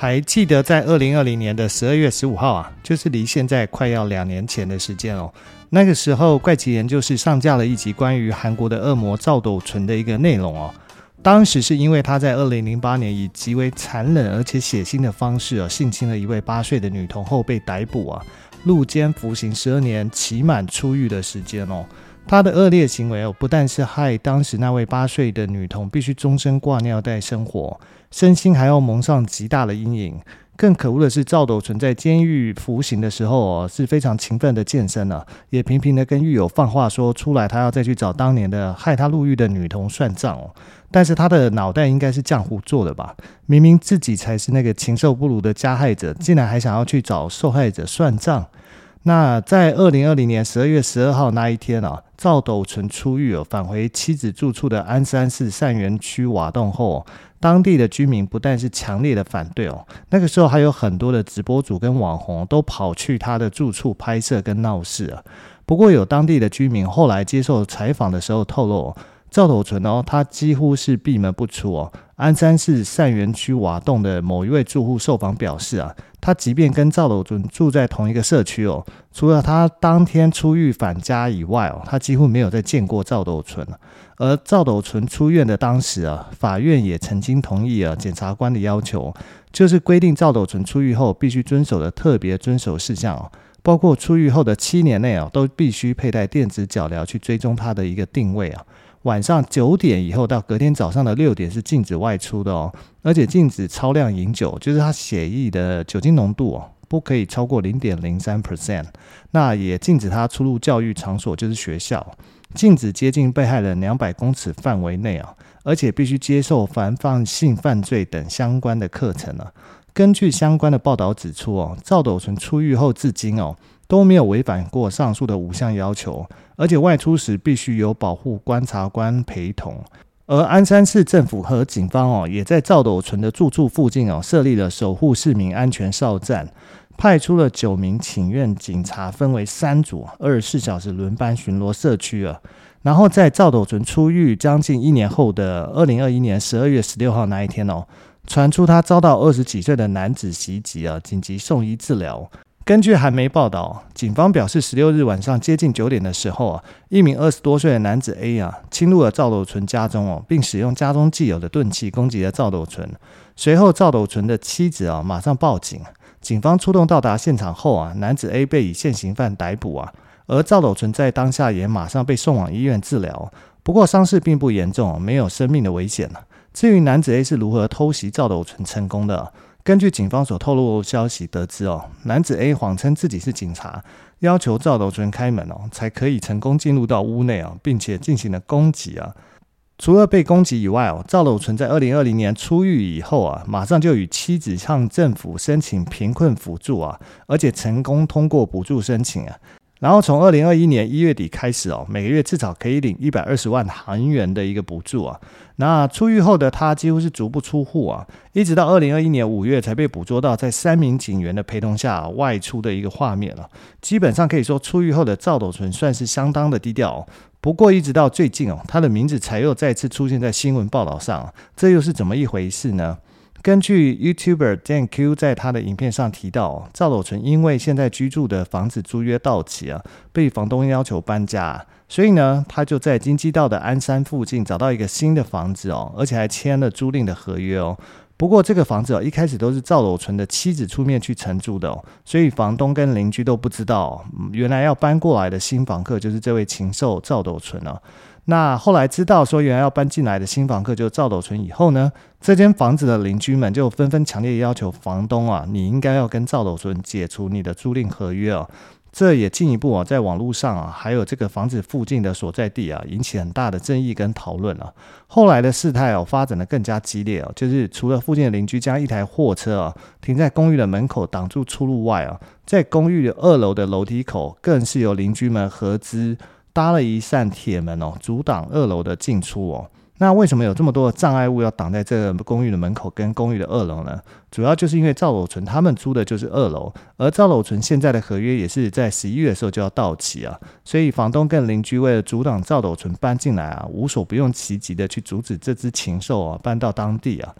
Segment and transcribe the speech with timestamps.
[0.00, 5.28] 还记得在二零二零年的十二月十五号啊，就是离现在快要两年前的时间哦。
[5.70, 10.72] 那个时候，怪奇研究室上架了一集关于韩国的恶魔赵斗淳的一个内容哦。
[11.20, 18.24] 当时是因为他在二零零八年以极为残忍而且血腥的方式啊，性侵了一位八岁的女童后被逮捕啊，
[18.62, 21.84] 入监服刑十二年，期满出狱的时间哦。
[22.28, 30.20] 他的恶劣行为哦，不但是害当时那位八岁的女童必须终身挂尿袋生活，身心还要蒙上极大的阴影。
[30.54, 40.50] 更可恶的是，赵斗淳在监狱服刑的时候哦，是非常勤奋的健身了，也频频的跟狱友放话说出来，他要再去找当年的害他入狱的女童算账哦。
[40.90, 43.14] 但是他的脑袋应该是浆糊做的吧？
[43.46, 48.44] 明明自己才是那个禽兽不如的加害者，竟然还想要去找受害者算账。
[49.04, 57.06] 那在二零二零年十二月十二号那一天啊，赵斗淳出狱，返回妻子住处的安山市善园区瓦洞后，
[57.40, 65.22] 当地的居民不但是强烈的反对哦，那个时候还有很多的直播主跟网红都跑去他的住处拍摄跟闹事啊。
[65.64, 68.94] 不过有当地的居民后来接受采访的时候透露，
[69.30, 71.92] 赵斗淳哦，他几乎是闭门不出哦。
[72.16, 83.64] 鞍山市善园区瓦洞的某一位住户受访表示啊，他即便跟赵斗淳住在同一个社区哦，除了他当天出狱返家以外哦，他几乎没有再见过赵斗淳。
[84.16, 89.14] 而赵斗淳出院的当时啊，法院也曾经同意啊，检察官的要求，
[89.52, 93.30] 就是规定赵斗淳出狱后必须遵守的特别遵守事项哦，
[93.62, 98.64] 包括出狱后的七年内啊，都必须佩戴电子脚镣去追踪他的一个定位啊。
[99.02, 102.72] 晚上九点以后到隔天早上的六点是禁止外出的哦，
[103.02, 108.86] 而且禁止超量饮酒，就是他血液的酒精浓度哦，不可以超过零点零三 percent。
[109.30, 112.04] 那也禁止他出入教育场所，就是学校，
[112.54, 119.52] 禁止接近被害人两百公尺范围内啊，而且必须接受防范性犯罪等相关的课程啊。
[119.94, 123.56] 根据相关的报道指出哦，赵斗淳出狱后至今哦。
[123.88, 126.24] 都没有违反过上述的五项要求，
[126.56, 129.82] 而且外出时必须有保护观察官陪同。
[130.26, 136.46] 而鞍山市政府和警方哦，也在赵斗淳的住处附近哦，设立了守护市民安全哨站，
[136.98, 142.38] 派出了九名请愿警察，分为三组，二十四小时轮班巡逻社区啊。
[142.82, 147.86] 然后在赵斗淳出狱将近一年后的二零二一年十二月十六号那一天哦，
[148.26, 152.30] 传出他遭到二十几岁的男子袭击啊，紧急送医治疗。
[152.68, 162.86] 根据韩媒报道，警方表示，十六日晚上接近九点的时候啊，一名二十多岁的男子 A 啊，侵入了赵斗淳家中哦，并使用家中既有的钝器攻击了赵斗淳。
[163.34, 165.80] 随后，赵斗淳的妻子啊，马上报警。
[166.20, 169.90] 警方出动到达现场后啊，男子 A 被以现行犯逮捕啊，
[170.26, 173.32] 而赵斗淳在当下也马上被送往医院治疗。
[173.62, 176.10] 不过伤势并不严重，没有生命的危险。
[176.52, 179.32] 至于男子 A 是如何偷袭赵斗淳成功的？
[179.68, 183.84] 根据警方所透露消息得知，哦，男子 A 谎称自己是警察，
[184.20, 189.14] 要求赵斗淳开门哦，才可以成功进入到屋内啊，并且进行了攻击啊。
[189.76, 199.36] 除了被攻击以外哦，赵斗淳在二零二零年出狱以后啊，马上就与妻子向政府申请贫困辅助啊，而且成功通过补助申请啊。
[199.78, 205.20] 然后从二零二一年一月底开始哦，每个月至少可以领一百二十万韩元的一个补助啊。
[205.56, 213.48] 那出狱后的他几乎是足不出户啊，一直到二零二一年五月才被捕捉到在三名警员的陪同下外出的一个画面了。
[213.80, 217.06] 基本上可以说，出狱后的赵斗淳算是相当的低调。
[217.40, 222.98] 不过一直到最近哦，他的名字才又再次出现在新闻报道上，这又是怎么一回事呢？
[223.40, 229.82] 根据 YouTuber Dan Q 在他的影片上提到，赵斗淳因为现在居住的房子租约到期啊，
[230.12, 237.78] 被房东要求搬家，所以呢，他就在京畿道的鞍山附近找到一个新的房子哦，而且还签了租赁的合约哦。
[238.16, 247.80] 不过这个房子哦，一开始都是赵斗淳的妻子出面去承租的哦，所以房东跟邻居都不知道，原来要搬过来的新房客就是这位禽兽赵斗淳哦。
[248.24, 258.48] 那后来知道说原来要搬进来的新房客就是赵斗淳以后呢，这间房子的邻居们就纷纷强烈要求房东啊，你应该要跟赵斗淳解除你的租赁合约哦。
[258.90, 264.72] 这也进一步啊，在网络上啊，还有这个房子附近的所在地啊，引起很大的争议跟讨论啊。
[265.06, 276.16] 后来的事态哦，发展的更加激烈哦，就是除了附近的邻居将一台货车啊停在公寓的门口挡住出入外啊，在公寓的二楼的楼梯口，更是由邻居们合资
[276.52, 279.70] 搭了一扇铁门哦，阻挡二楼的进出哦。
[279.98, 284.00] 那为什么有这么多的障碍物要挡在这个公寓的门口跟公寓的二楼呢？
[284.30, 297.34] 主要就是因为赵斗淳他们租的就是二楼，而赵斗淳现在的合约也是在十一月的时候就要到期啊，所以房东跟邻居为了阻挡赵斗淳搬进来啊，无所不用其极的去阻止这只禽兽啊搬到当地啊。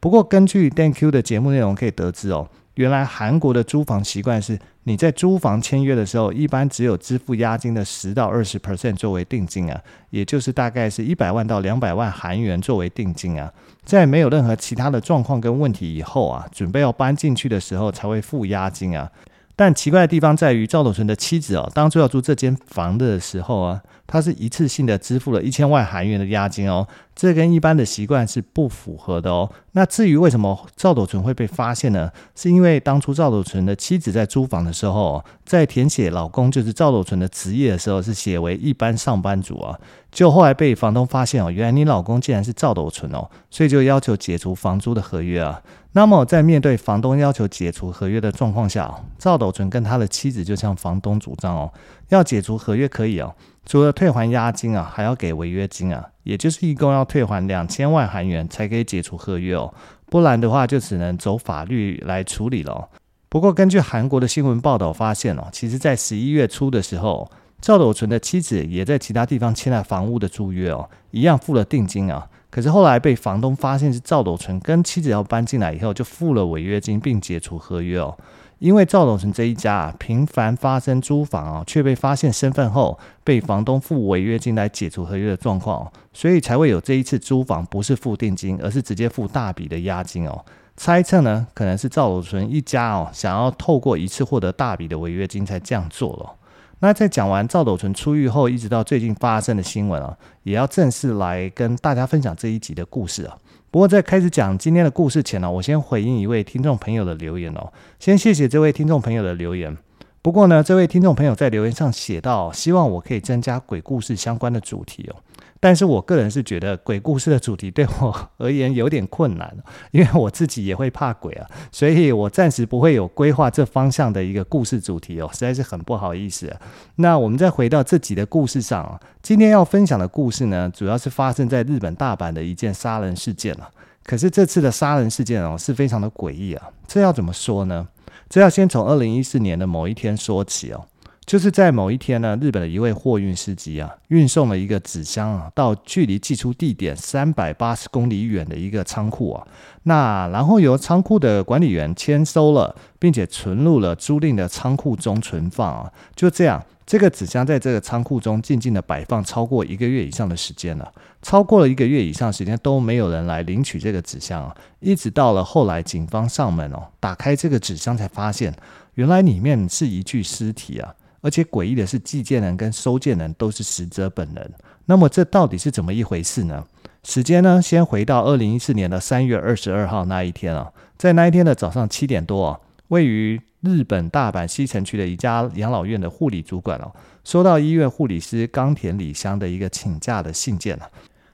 [0.00, 2.48] 不过根据 Dan Q 的节目内容可以得知哦。
[2.78, 13.52] 原来韩国的租房习惯是，你在租房签约的时候，一般只有支付押金的十到二十 percent 作为定金啊，也就是大概是一百万到两百万韩元作为定金啊，
[13.84, 19.10] 在没有任何其他的状况跟问题以后啊，准备要搬进去的时候才会付押金啊。
[19.58, 29.50] 但奇怪的地方在于，赵斗淳的妻子哦，当初要租这间房的时候啊，他是一次性的支付了一千万韩元的押金哦，这跟一般的习惯是不符合的哦。
[29.72, 32.12] 那至于为什么赵斗淳会被发现呢？
[32.36, 39.76] 是因为当初赵斗淳的妻子在租房的时候，在填写老公就是赵斗淳的职业的时候，是写为一般上班族啊。
[40.12, 45.60] 就后来被房东发现哦，原来你老公竟然是赵斗淳哦，所以就要求解除房租的合约啊。
[45.98, 51.72] 那么在面对房东要求解除合约的状况下，赵斗淳跟他的妻子就向房东主张哦，
[52.10, 53.34] 要解除合约可以哦，
[53.66, 59.74] 除了退还押金啊，还要给违约金啊，也就是一共要退还两千万韩元才可以解除合约哦，
[60.06, 62.88] 不然的话就只能走法律来处理了。
[63.28, 67.28] 不过根据韩国的新闻报道发现哦，其实在十一月初的时候。
[67.60, 72.24] 赵斗淳的妻子也在其他地方签了房屋的租约哦，一样付了定金啊。
[72.50, 78.16] 可是后来被房东发现是赵斗淳跟妻子要搬进来以后，就付了违约金并解除合约哦。
[78.58, 90.44] 因为赵斗淳这一家啊，频繁发生租房啊，却被发现身份后被房东付违约金来解除合约的状况，所以才会有这一次租房不是付定金，而是直接付大笔的押金哦。
[90.76, 96.37] 猜测呢，可能是赵斗淳一家哦，想要透过一次获得大笔的违约金才这样做了。
[96.80, 103.36] 那在讲完赵斗淳出狱后，一直到最近发生的新闻啊，也要正式来跟大家分享这一集的故事啊。
[103.70, 107.72] 不过在开始讲今天的故事前呢，我先回应一位听众朋友的留言哦。
[107.98, 109.76] 先谢谢这位听众朋友的留言。
[110.20, 115.16] 不过呢，这位听众朋友在留言上写到，希望我可以增加鬼故事相关的主题哦。
[115.60, 119.56] 但是我个人是觉得鬼故事的主题对我而言有点困难，
[119.90, 126.54] 因为我自己也会怕鬼啊， 所以我暂时不会有规划这方向的一个故事主题哦，实在是很不好意思。
[126.96, 133.68] 那我们再回到这集的故事上，今天要分享的故事呢，主要是发生在日本大阪的一件杀人事件啊。
[134.08, 136.66] 可是这次的杀人事件哦，是非常的诡异啊。
[136.86, 137.86] 这要怎么说呢？
[138.30, 140.86] 这要先从二零一四年的某一天说起哦。
[141.26, 149.46] 就是在某一天呢，日本的一位货运司机啊，运送了一个纸箱啊，到距离寄出地点三百八十公里远的一个仓库啊，
[149.82, 155.92] 那然后由仓库的管理员签收了，并且存入了租赁的仓库中存放啊。
[156.16, 160.90] 就这样，这个纸箱在这个仓库中静静的摆放超过一个月以上的时间了，
[161.20, 168.54] 超过了一个月以上时间都没有人来领取这个纸箱啊，一直到了后来警方上门哦，打开这个纸箱才发现，
[168.94, 170.94] 原来里面是一具尸体啊。
[171.20, 174.50] 而且诡异的是，寄件人跟收件人都是死者本人。
[174.86, 176.64] 那么这到底是怎么一回事呢？
[177.02, 186.92] 时间呢，先回到二零一四年的三月二十二号那一天啊，在那一天的早上七点多啊，位于日本大阪西城区的一家养老院的护理主管哦，
[187.24, 190.88] 收到医院护理师冈田里香的一个请假的信件了。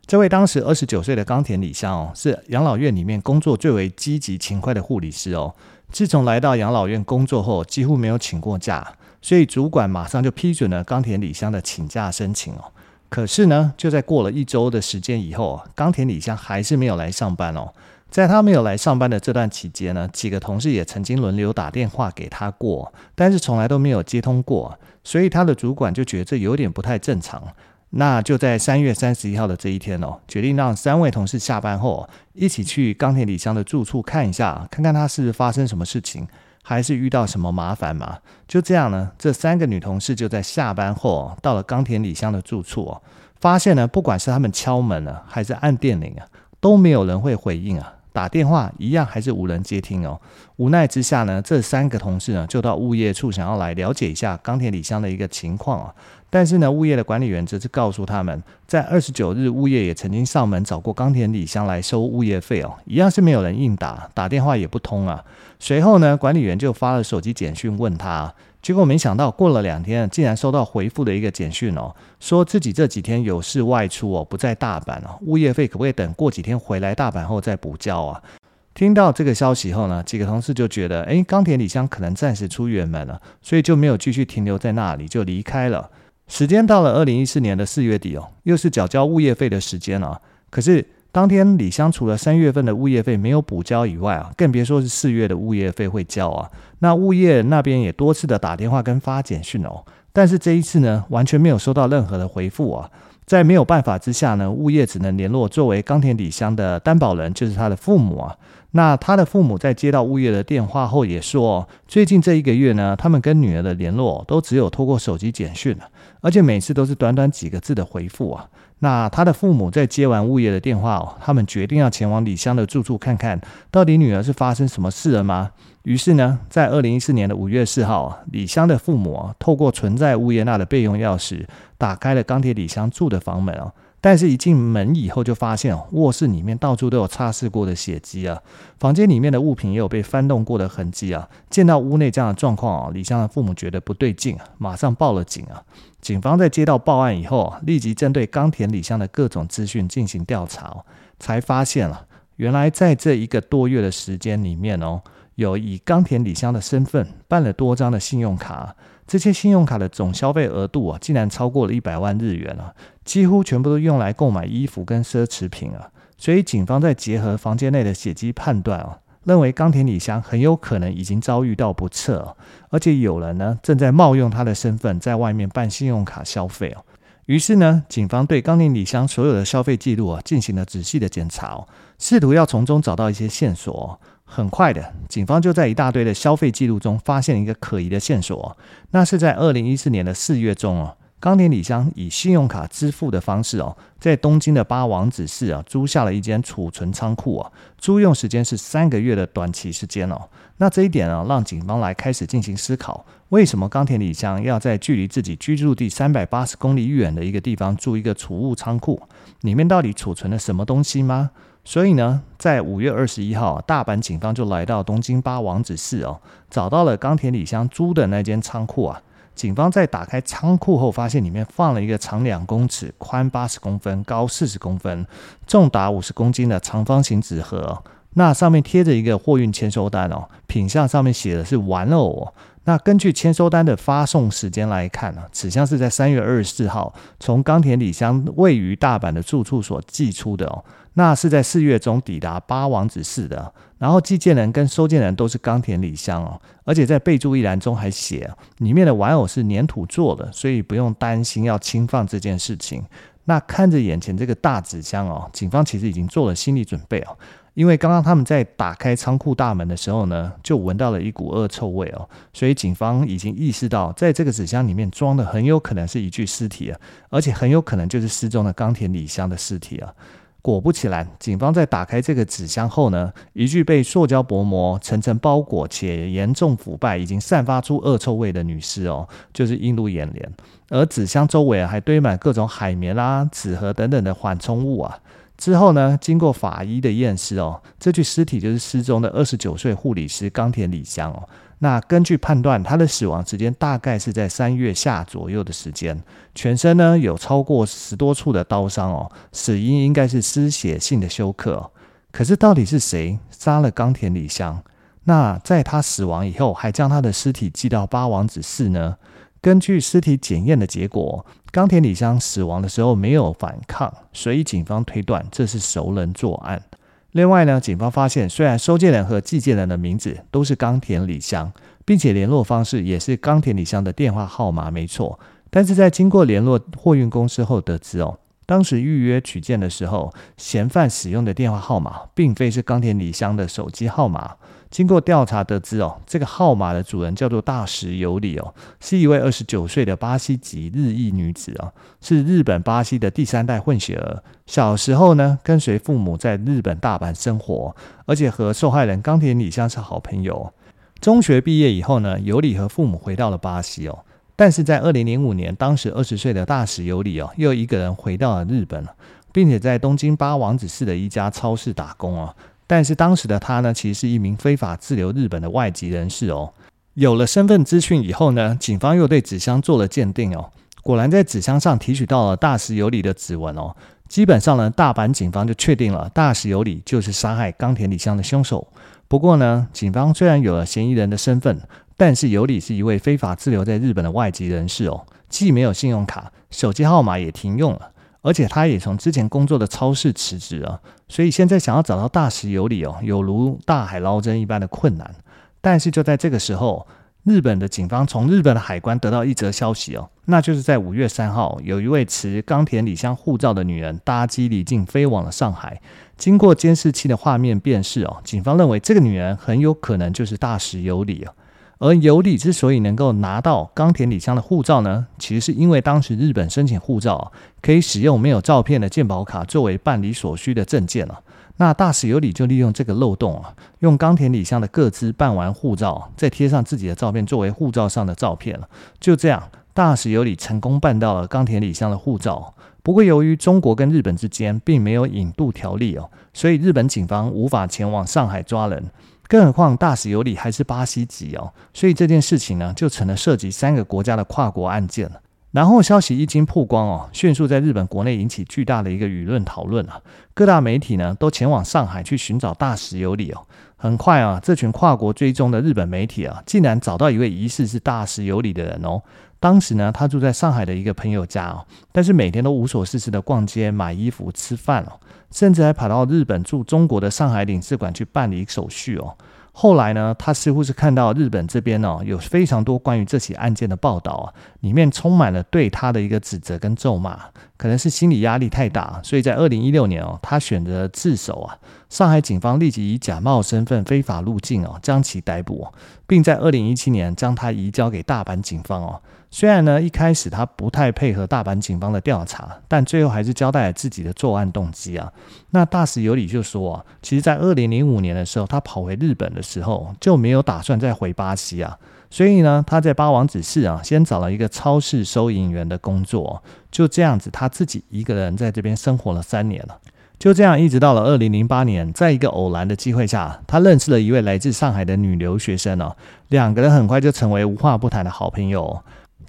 [0.07, 5.55] 这位当时二十九岁的冈田里香哦，是养老院里面工作最为积极勤快的护理师哦。
[5.91, 8.97] 自从来到养老院工作后，几乎没有请过假。
[9.23, 12.73] 所以主管马上就批准了冈田里香的请假申请哦。
[13.09, 17.73] 可是呢，就在过了一周的时间以后，冈田里香还是没有来上班哦。
[18.15, 24.79] 在他没有来上班的这段期间呢，几个同事也曾经轮流打电话给他过，但是从来都没有接通过。
[25.03, 27.43] 所以他的主管就觉得这有点不太正常。
[27.91, 36.29] 那就在三月三十一号的这一天哦，决定让三位同事下班后一起去冈田礼香的住处看一下，看看他是发生什么事情。
[36.63, 38.19] 还是遇到什么麻烦嘛？
[38.47, 43.03] 就这样呢，这三个女同事就在下班后到了冈田礼香的住处哦，
[43.41, 46.25] 发现呢，不管是他们敲门啊，还是按电铃啊，
[46.61, 50.21] 都没有人会回应啊，打电话一样还是无人接听哦。
[50.55, 55.93] 无奈之下呢，这三个同事呢就到物业处想要来了解一下钢铁里香的一个情况啊。
[56.35, 65.25] 但是呢，物业的管理员则是告诉他们，在二十九日，物业也曾经上门找过冈田李香来收物业费哦，一样是没有人应答，打电话也不通啊。
[65.61, 78.21] 随后呢，管理员就发了手机简讯问他，结果没想到过了两天，竟然收到回复的一个简讯哦，说自己这几天有事外出哦，不在大阪哦，物业费可不可以等过几天回来大阪后再补交啊？
[78.75, 85.89] 听到这个消息后呢，几个同事就觉得，诶，冈田李香可能暂时出远门了，所以就没有继续停留在那里，就离开了。
[86.27, 90.21] 时间到了二零一四年的四月底哦，又是缴交物业费的时间了。
[90.51, 96.51] 可是当天李湘除了三月份的物业费没有补交以外啊，更别说是四月的物业费会交啊。
[96.79, 102.91] 那物业那边也多次的打电话跟发简讯哦，但是这一次呢，完全没有收到任何的回复啊。
[103.27, 108.37] 在没有办法之下呢，物业只能联络作为冈田里香的担保人，就是他的父母啊。
[108.73, 115.85] 那他的父母在接到物业的电话后也说，最近这一个月呢，他们跟女儿的联络都只有透过手机简讯了，
[116.21, 118.49] 而且每次都是短短几个字的回复啊。
[118.81, 123.41] 那他的父母在接完物业的电话哦，他们决定要前往李湘的住处看看，
[123.71, 125.51] 到底女儿是发生什么事了吗？
[125.85, 131.47] 于是呢，在二零一四年的五月四号，李湘的父母，透过存在物业那的备用钥匙，
[131.79, 133.73] 打开了钢铁李湘住的房门哦。
[134.07, 138.39] 但是，一进门以后，就发现，卧室里面到处都有擦拭过的血迹啊，
[138.79, 141.27] 房间里面的物品也有被翻动过的痕迹啊。
[141.49, 145.63] 见到屋内这样的状况啊，李香的父母觉得不对劲啊，马上报了警啊。
[146.03, 150.85] 警方在接到报案以后啊，立即针对冈田李香的各种资讯进行调查，
[151.19, 152.05] 才发现了，
[152.37, 155.01] 原来在这一个多月的时间里面哦。
[155.37, 165.91] 有以冈田李香的身份办了多张的信用卡，这些信用卡的总消费额度啊，竟然超过了一百万日元啊，几乎全部都用来购买衣服跟奢侈品啊。
[166.17, 172.37] 所以警方在结合房间内的血迹判断啊，认为冈田李香很有可能已经遭遇到不测，
[172.71, 176.85] 而且有人呢正在冒用他的身份在外面办信用卡消费哦。
[177.27, 181.67] 于是呢，警方对冈田里香所有的消费记录啊进行了仔细的检查哦，
[181.99, 184.01] 试图要从中找到一些线索。
[184.25, 188.57] 很快的，警方就在一大堆的消费记录中发现一个可疑的线索。
[188.91, 200.21] 那是在二零一四年的四月中哦，冈田李香以信用卡支付的方式哦，在东京的八王子市啊租下了一间储存仓库啊，租用时间是三个月的短期时间哦。
[200.59, 209.01] 那这一点呢，让警方来开始进行思考：为什么冈田李香要在距离自己居住地三百八十公里远的一个地方租一个储物仓库？
[209.41, 211.31] 里面到底储存了什么东西吗？
[211.65, 219.01] 所以呢，在五月二十一号，大阪警方就来到东京八王子市哦，找到了冈田李香租的那间仓库啊。
[219.35, 225.07] 警方在打开仓库后，发现里面放了一个长两公尺、宽八十公分、高四十公分、
[225.47, 227.83] 重达五十公斤的长方形纸盒。
[228.17, 232.35] 那上面贴着一个货运签收单哦，品项上面写的是玩偶哦。
[232.67, 240.65] 那根据签收单的发送时间来看呢，此箱是在三月二十四号从冈田李香位于大阪的住处所寄出的哦。
[240.95, 252.85] 那是在四月中抵达八王子市的，然后寄件人跟收件人都是冈田李香哦，而且在备注一栏中还写，里面的玩偶是粘土做的，所以不用担心要轻放这件事情。
[253.25, 257.17] 那看着眼前这个大纸箱哦，警方其实已经做了心理准备哦，
[257.55, 269.93] 因为刚刚他们在打开仓库大门的时候呢，就闻到了一股恶臭味哦，所以警方已经意识到，在这个纸箱里面装的很有可能是一具尸体啊，而且很有可能就是失踪的冈田李香的尸体啊。
[270.45, 280.31] 果不其然，警方在打开这个纸箱后呢，一具被塑胶薄膜层层包裹且严重腐败、已经散发出恶臭味的女尸哦，就是映入眼帘。
[280.69, 284.99] 而纸箱周围还堆满各种海绵啦、纸盒等等的缓冲物啊。
[285.39, 291.27] 之后呢，经过法医的验尸哦，这具尸体就是失踪的二十九岁护理师冈田李香哦。
[291.59, 296.03] 那根据判断，他的死亡时间大概是在三月下左右的时间，
[296.35, 301.71] 全身呢有超过十多处的刀伤哦，死因应该是失血性的休克。
[302.11, 304.63] 可是到底是谁杀了冈田李香？
[305.05, 308.97] 那在他死亡以后，还将他的尸体寄到八王子市呢？
[309.41, 316.63] 根据尸体检验的结果，冈田李香死亡的时候没有反抗，所以警方推断这是熟人作案。
[317.15, 321.53] 另外呢，警方发现，虽然收件人和寄件人的名字都是冈田李香，
[321.85, 334.33] 并且联络方式也是冈田李香的电话号码，没错，但是在经过联络货运公司后得知哦，当时预约取件的时候，嫌犯使用的电话号码并非是冈田李香的手机号码。
[334.75, 344.21] 经过调查得知哦，这个号码的主人叫做大石由里哦，是一位二十九岁的巴西籍日裔女子哦，是日本巴西的第三代混血儿。
[344.47, 347.77] 小时候呢，跟随父母在日本大阪生活，
[348.07, 350.53] 而且和受害人冈田里香是好朋友。
[351.01, 354.01] 中学毕业以后呢，由里和父母回到了巴西哦。
[354.35, 358.85] 但是在二零零五年，当时二十岁的大石有里哦，又一个人回到了日本，
[359.33, 362.35] 并且在东京八王子市的一家超市打工哦。
[362.67, 366.53] 但是当时的他呢，其实是一名非法滞留日本的外籍人士哦。
[366.95, 370.51] 有了身份资讯以后呢，警方又对纸箱做了鉴定哦，
[370.83, 373.75] 果然在纸箱上提取到了大石有里的指纹哦。
[374.09, 378.69] 基本上呢，大阪警方就确定了大石有里就是杀害冈田李香的凶手。
[379.09, 381.61] 不过呢，警方虽然有了嫌疑人的身份，
[381.97, 387.91] 但是有里是一位非法滞留在日本的外籍人士哦，既没有信用卡，手机号码也停用了，
[388.25, 395.15] 而且他也从之前工作的超市辞职了，所以现在想要找到大石有里哦，有如大海捞针一般的困难。
[395.61, 396.87] 但是就在这个时候，
[397.25, 405.83] 日本的警方从日本的海关得到一则消息哦，那就是在五月三号，有一位持冈田李香护照的女人搭机离境飞往了上海。
[406.17, 411.27] 经过监视器的画面辨识哦，警方认为这个女人很有可能就是大石有里。
[411.79, 421.21] 而尤里之所以能够拿到冈田李香的护照呢，其实是因为当时日本申请护照可以使用没有照片的健保卡作为办理所需的证件了。
[421.57, 428.69] 那大使尤里就利用这个漏洞啊，用冈田李香的个资办完护照，再贴上自己的照片作为护照上的照片了。
[428.99, 432.55] 就这样，大使尤里成功办到了冈田李香的护照。
[432.83, 438.91] 不过，由于中国跟日本之间并没有引渡条例哦，所以日本警方无法前往上海抓人。
[439.35, 445.21] 更何况大石有里还是巴西籍哦，所以这件事情呢，就成了涉及三个国家的跨国案件了。
[445.51, 450.01] 然后消息一经曝光哦，迅速在日本国内引起巨大的一个舆论讨论啊，
[450.35, 453.45] 各大媒体呢都前往上海去寻找大石有里哦。
[453.77, 459.03] 很快啊，这群跨国追踪的日本媒体啊，竟然找到一位疑似是大石有里的人哦。
[459.45, 464.93] 当时呢，他住在上海的一个朋友家哦，但是每天都无所事事的逛街、买衣服、吃饭哦，
[465.31, 469.15] 甚至还跑到日本驻中国的上海领事馆去办理手续哦。
[469.53, 477.21] 后来呢，他似乎是看到日本这边哦，有非常多关于这起案件的报道啊，里面充满了对他的一个指责跟咒骂，
[477.59, 481.59] 可能是心理压力太大，所以在二零一六年哦，他选择自首啊。
[481.91, 485.69] 上海警方立即以假冒身份非法入境哦，将其逮捕，
[486.07, 489.03] 并在二零一七年将他移交给大阪警方哦。
[489.37, 495.13] 虽然呢，一开始他不太配合大阪警方的调查，但最后还是交代了自己的作案动机啊。
[495.51, 501.77] 那大使有里就说啊，其实，在二零零五年的时候，他跑回日本的时候就没有打算再回巴西啊，
[502.11, 509.77] 所以呢，他在八王子市啊，先找了一个超市收银员的工作，就这样子，他自己一个人在这边生活了三年了。
[510.17, 515.97] 就这样，一直到了二零零八年，在一个偶然的机会下，他认识了一位来自上海的女留学生哦，
[516.29, 518.81] 两个人很快就成为无话不谈的好朋友。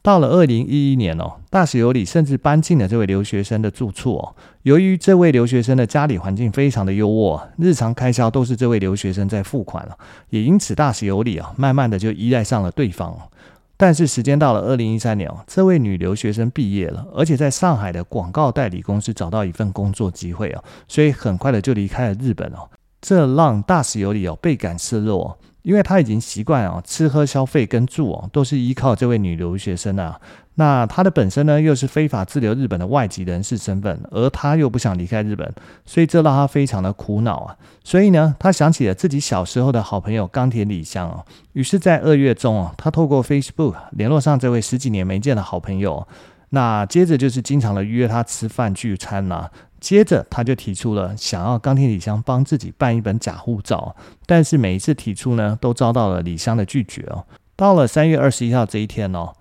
[0.06, 4.36] 到了二零一一年哦，大石有里甚至搬进了这位留学生的住处哦。
[4.62, 9.98] 由于这位留学生的家里环境非常的优渥，日常开销都是这位留学生在付款了，
[10.30, 13.18] 也因此大石有里啊，慢慢的就依赖上了对方。
[13.78, 22.70] 但是时间到了二零一三年哦，这位女留学生毕业了，而且在上海的广告代理公司找到一份工作机会哦，所以很快的就离开了日本哦。
[23.02, 25.36] 这让大石有里哦倍感失落。
[25.66, 30.22] 因为他已经习惯啊，吃喝消费跟住哦，都是依靠这位女留学生啊。
[30.58, 35.52] 那他的本身呢，又是非法滞留日本的外籍人士身份，而他又不想离开日本，
[35.84, 37.58] 所以这让他非常的苦恼啊。
[37.84, 41.26] 所以呢，他想起了自己小时候的好朋友冈田李香哦。
[41.54, 46.08] 于是，在二月中哦，他透过 Facebook 联络上这位十几年没见的好朋友。
[46.50, 49.50] 那接着就是经常的约他吃饭聚餐啊。
[49.86, 53.96] 接着，他就提出了想要冈田李香帮自己办一本假护照，
[54.26, 57.24] 但是每一次提出呢，都遭到了李香的拒绝哦。
[57.56, 59.34] 到了三月二十一号这一天哦，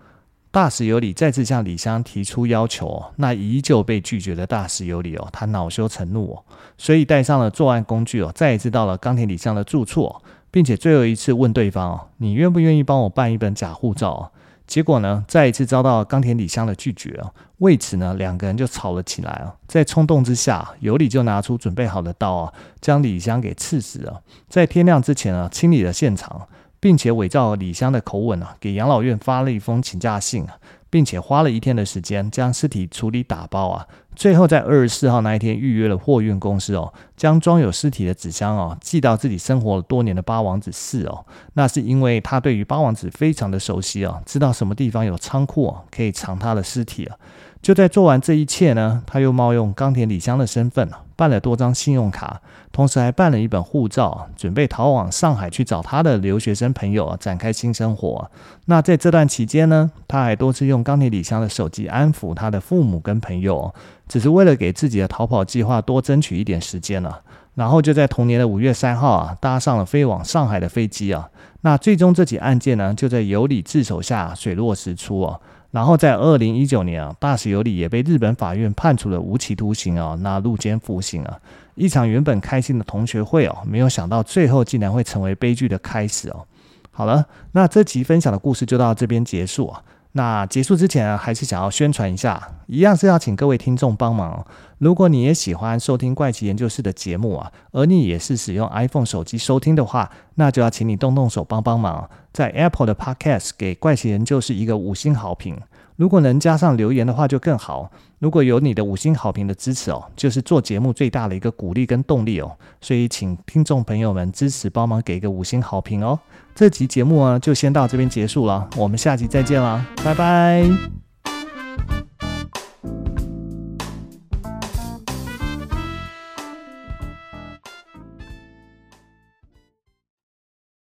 [0.50, 6.44] 大石有里再次向李香提出要求，那依旧被拒绝的大石有里哦，他恼羞成怒哦，
[6.76, 14.30] 所以带上了作案工具哦，再一次到了冈田李香的住处哦，并且最后一次问对方哦，你愿不愿意帮我办一本假护照？
[14.66, 17.30] 结果呢，再一次遭到冈田李香的拒绝啊。
[17.58, 19.54] 为此呢，两个人就吵了起来啊。
[19.68, 24.22] 在冲动之下，尤里就拿出准备好的刀啊，将李香给刺死了。
[24.48, 26.48] 在天亮之前啊，清理了现场，
[26.80, 30.56] 并且伪造李香的口吻啊，给养老院发了一封请假信啊。
[30.90, 41.24] 并且花了一天的时间将尸体处理打包啊，最后在二十四号那一天预约了货运公司哦，将装有尸体的纸箱哦寄到自己生活了多年的八王子市哦。
[41.54, 47.16] 那是因为他对于八王子非常的熟悉哦，知道什么地方有仓库哦，可以藏他的尸体啊。
[47.64, 58.30] 就在做完这一切呢，他又冒用冈田李香的身份办了多张信用卡，同时还办了一本护照，准备逃往上海去找他的留学生朋友展开新生活。
[58.66, 63.74] 那在这段期间呢，他还多次用冈田李香的手机安抚他的父母跟朋友，
[64.06, 67.22] 只是为了给自己的逃跑计划多争取一点时间了。
[67.54, 71.30] 然后就在同年的五月三号啊，搭上了飞往上海的飞机啊。
[71.62, 75.40] 那最终这起案件呢，就在有理智手下水落石出啊。
[75.74, 81.36] 然后在二零一九年啊，大石有里也被日本法院判处了无期徒刑啊，那入监服刑啊。
[81.74, 86.46] 一场原本开心的同学会哦，没有想到最后竟然会成为悲剧的开始哦。
[86.92, 89.82] 好了，那这集分享的故事就到这边结束啊。
[90.16, 94.46] 那结束之前，还是想要宣传一下，一样是要请各位听众帮忙。
[94.78, 105.58] 如果你也喜欢收听怪奇研究室的节目啊，而你也是使用 iPhone 手机收听的话，那就要请你动动手帮帮忙，在 Apple 的 Podcast 给怪奇研究室一个五星好评。
[105.96, 107.90] 如果能加上留言的话就更好。
[108.18, 112.56] 如果有你的五星好评的支持哦，就是做节目最大的一个鼓励跟动力哦。
[112.80, 116.18] 所以，请听众朋友们支持帮忙给一个五星好评哦。
[116.54, 120.64] 这集节目呢，就先到这边结束了，我们下集再见啦，拜拜。